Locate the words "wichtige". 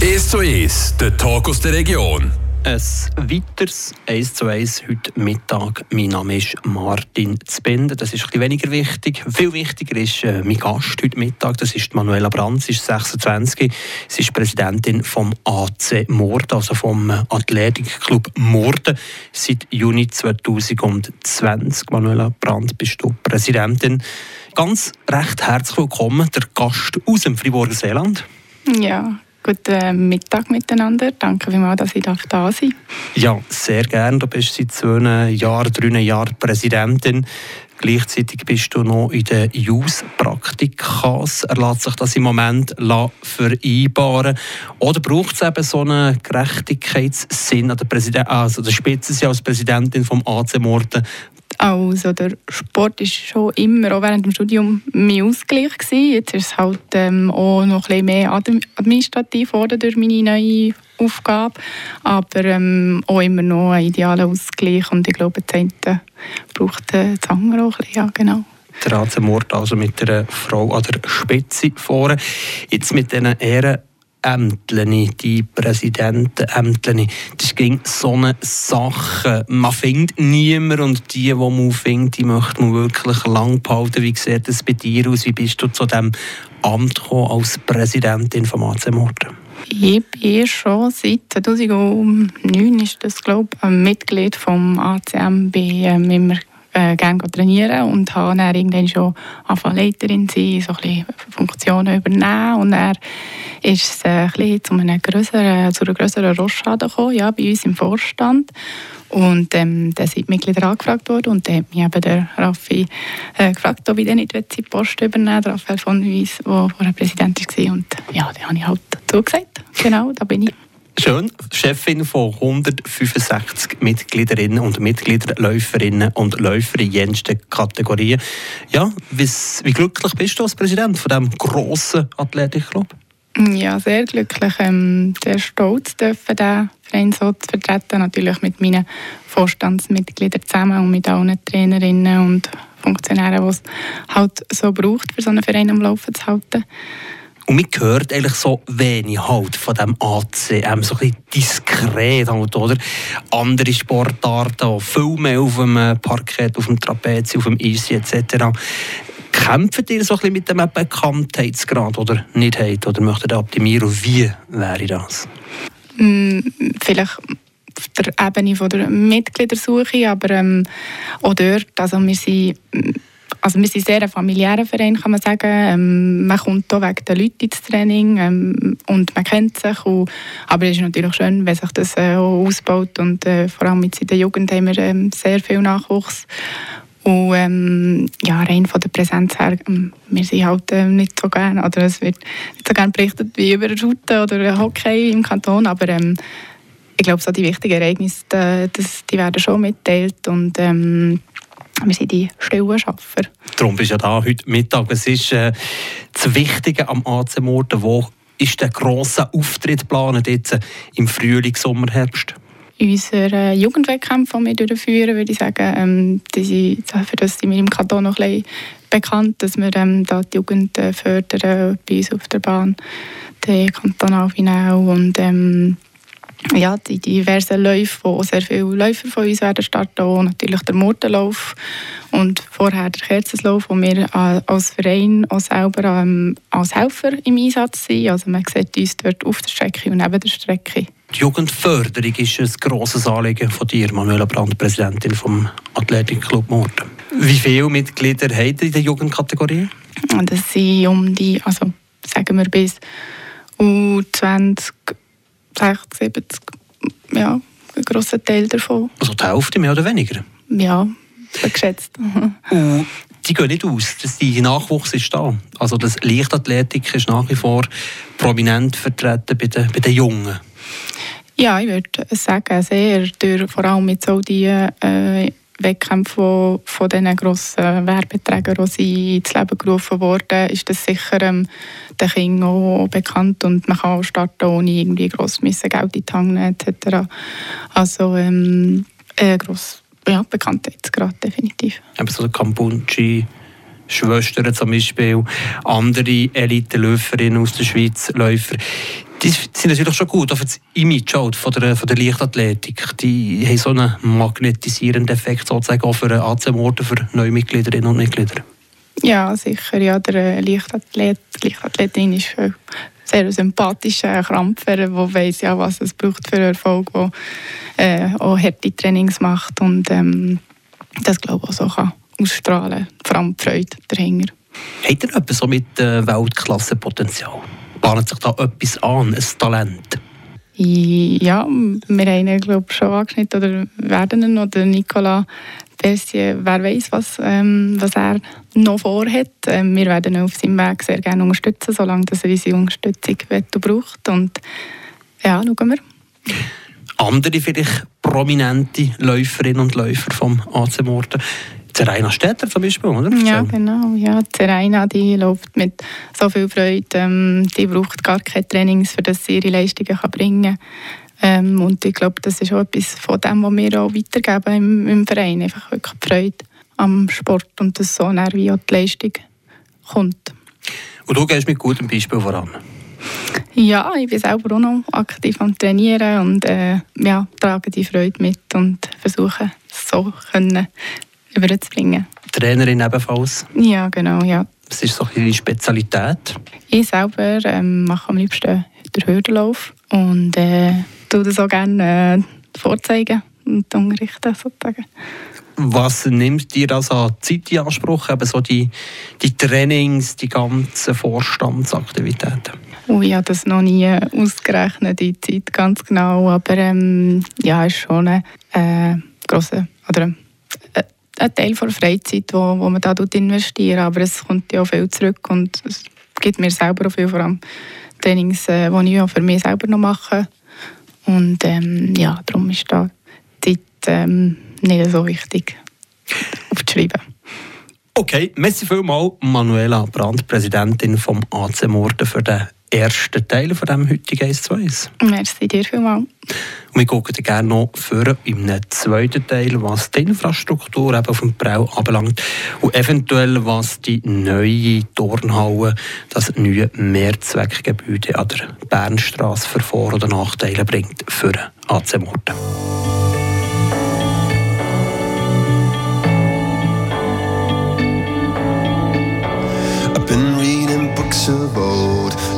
206.34-206.88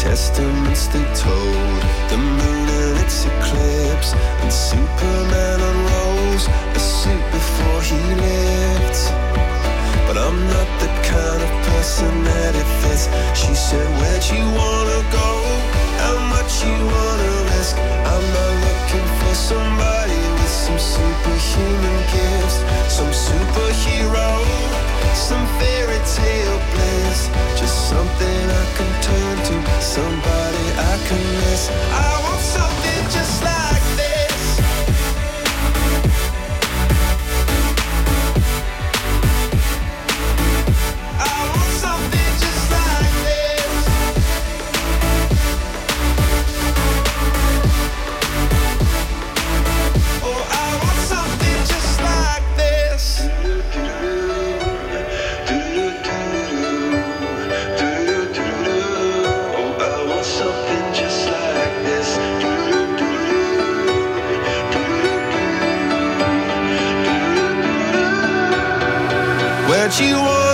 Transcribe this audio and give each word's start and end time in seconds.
Testaments 0.00 0.86
they 0.88 1.04
told. 1.14 1.80
The 2.08 2.16
moon 2.16 2.68
and 2.80 2.98
its 3.04 3.24
eclipse. 3.26 4.14
And 4.40 4.52
Superman 4.52 5.60
unrolls 5.60 6.44
a 6.48 6.80
suit 6.80 7.24
before 7.32 7.82
he 7.82 8.00
lived 8.14 8.98
but 10.06 10.18
I'm 10.18 10.40
not 10.48 10.68
the 10.80 10.90
kind 11.06 11.40
of 11.46 11.50
person 11.70 12.24
that 12.24 12.52
it 12.56 12.68
fits 12.82 13.06
she 13.40 13.54
said 13.54 13.86
where'd 13.98 14.24
you 14.26 14.44
wanna 14.58 15.00
go 15.12 15.79
how 16.02 16.16
much 16.34 16.52
you 16.64 16.76
wanna 16.94 17.32
risk 17.54 17.76
I'm 18.12 18.24
not 18.36 18.52
looking 18.66 19.08
for 19.20 19.34
somebody 19.34 20.20
with 20.38 20.54
some 20.64 20.80
superhuman 20.94 21.98
gifts 22.14 22.58
some 22.96 23.12
superhero 23.26 24.30
some 25.14 25.44
bliss 26.72 27.28
just 27.58 27.88
something 27.90 28.42
I 28.62 28.64
can 28.76 28.90
turn 29.06 29.36
to 29.48 29.56
somebody 29.80 30.64
I 30.92 30.94
can 31.08 31.22
miss. 31.38 31.89
what 69.90 70.00
you 70.00 70.14
want. 70.22 70.49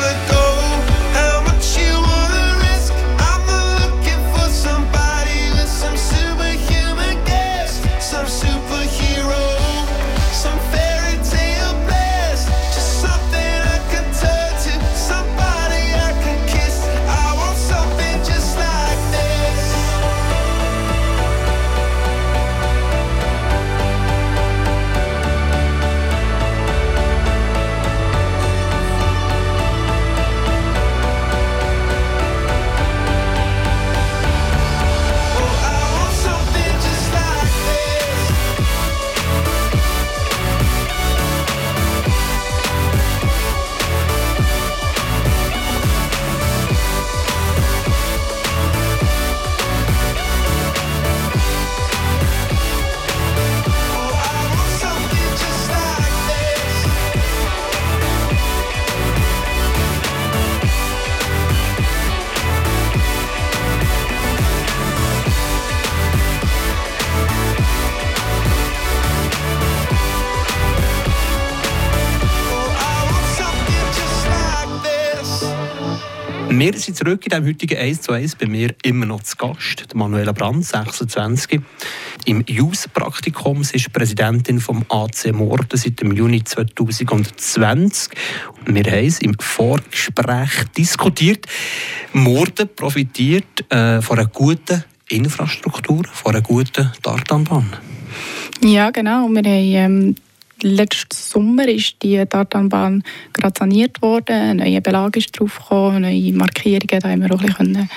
Wir 76.58 76.72
sind 76.72 76.96
zurück 76.96 77.26
in 77.26 77.30
diesem 77.30 77.46
heutigen 77.46 77.76
1 77.76 78.00
zu 78.00 78.12
1 78.12 78.36
bei 78.36 78.46
mir 78.46 78.74
immer 78.82 79.04
noch 79.04 79.22
zu 79.22 79.36
Gast, 79.36 79.94
Manuela 79.94 80.32
Brandt, 80.32 80.64
26, 80.64 81.60
im 82.24 82.42
JUS-Praktikum. 82.46 83.62
Sie 83.62 83.76
ist 83.76 83.92
Präsidentin 83.92 84.58
vom 84.58 84.82
AC 84.88 85.34
Morden 85.34 85.76
seit 85.76 86.00
dem 86.00 86.12
Juni 86.12 86.42
2020. 86.42 88.10
Wir 88.64 88.84
haben 88.84 89.06
es 89.06 89.20
im 89.20 89.34
Vorgespräch 89.38 90.64
diskutiert. 90.78 91.44
Morden 92.14 92.70
profitiert 92.74 93.70
äh, 93.70 94.00
von 94.00 94.18
einer 94.18 94.28
guten 94.28 94.82
Infrastruktur, 95.10 96.04
von 96.10 96.34
einer 96.34 96.42
guten 96.42 96.90
Tartanbahn. 97.02 97.70
Ja, 98.62 98.90
genau. 98.90 99.28
Wir 99.28 99.82
haben 99.82 100.08
ähm, 100.08 100.16
letzten 100.62 101.14
Sommer 101.14 101.68
ist 101.68 102.02
die 102.02 102.24
Tartanbahn 102.24 103.02
gerade 103.32 103.54
saniert 103.58 104.00
worden, 104.02 104.34
ein 104.34 104.56
neuer 104.56 104.80
Belag 104.80 105.16
ist 105.16 105.38
draufgekommen, 105.38 106.02
neue 106.02 106.32
Markierungen, 106.32 107.00
da 107.00 107.08
haben 107.08 107.22
wir 107.22 107.34
auch 107.34 107.40
ein 107.40 107.46
bisschen, 107.46 107.88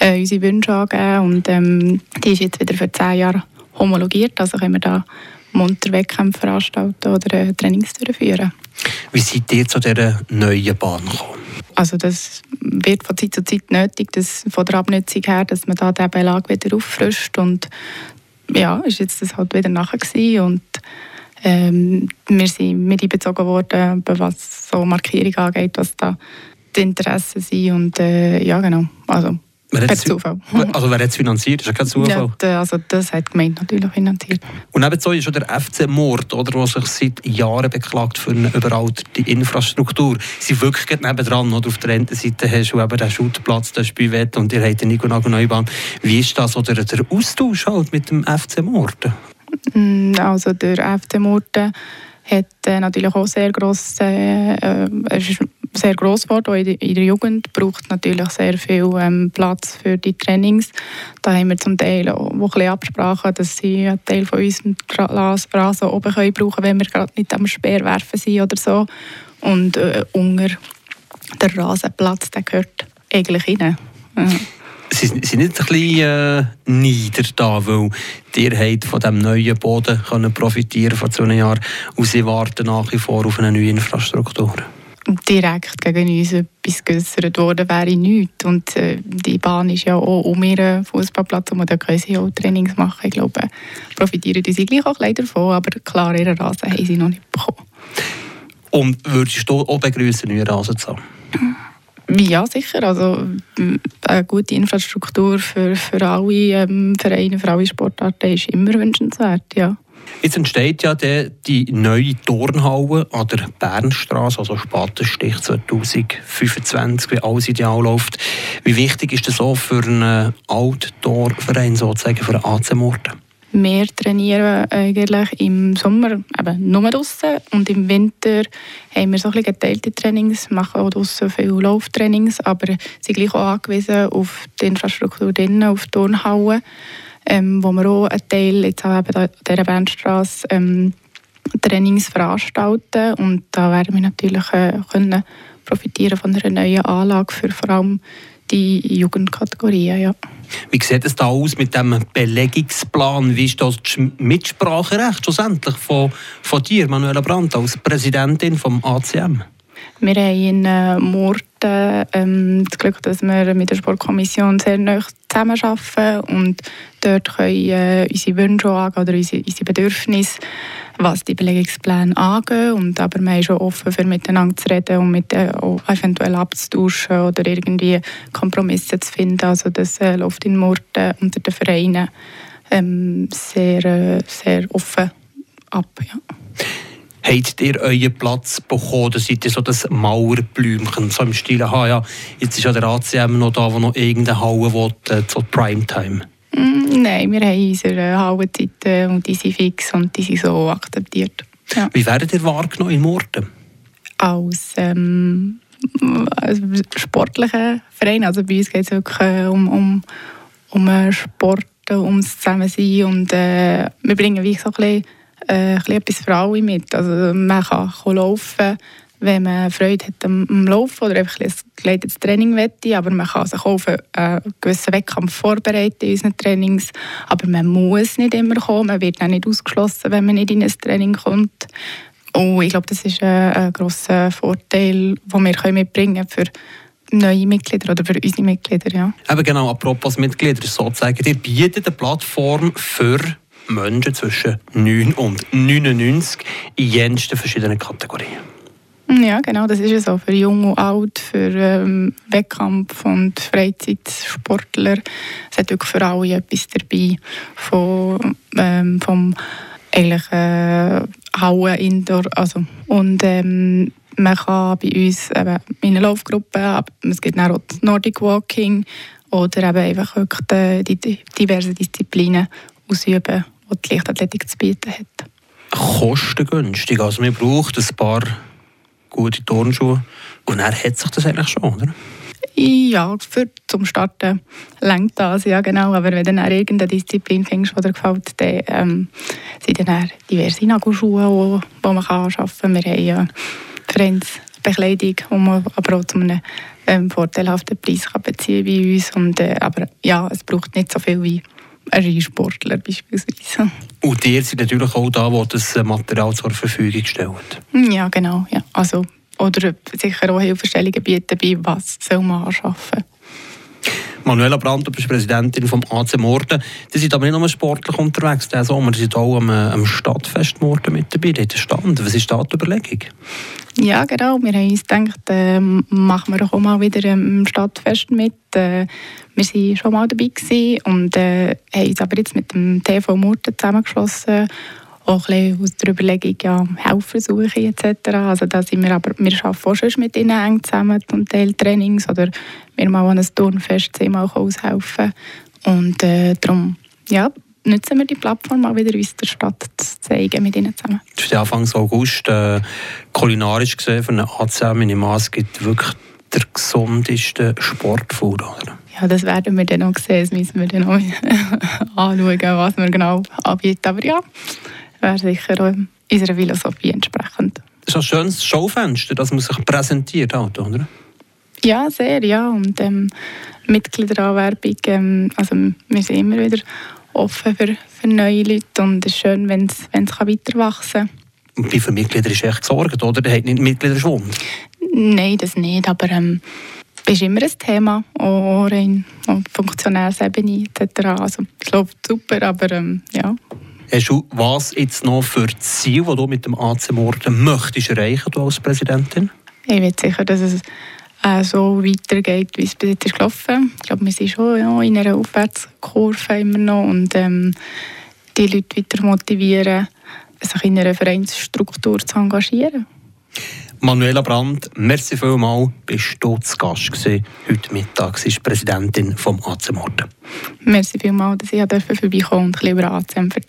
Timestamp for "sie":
40.38-40.60, 63.56-63.88, 74.92-75.06, 82.06-82.26, 91.98-92.18, 94.46-94.66, 96.86-96.96, 418.16-418.28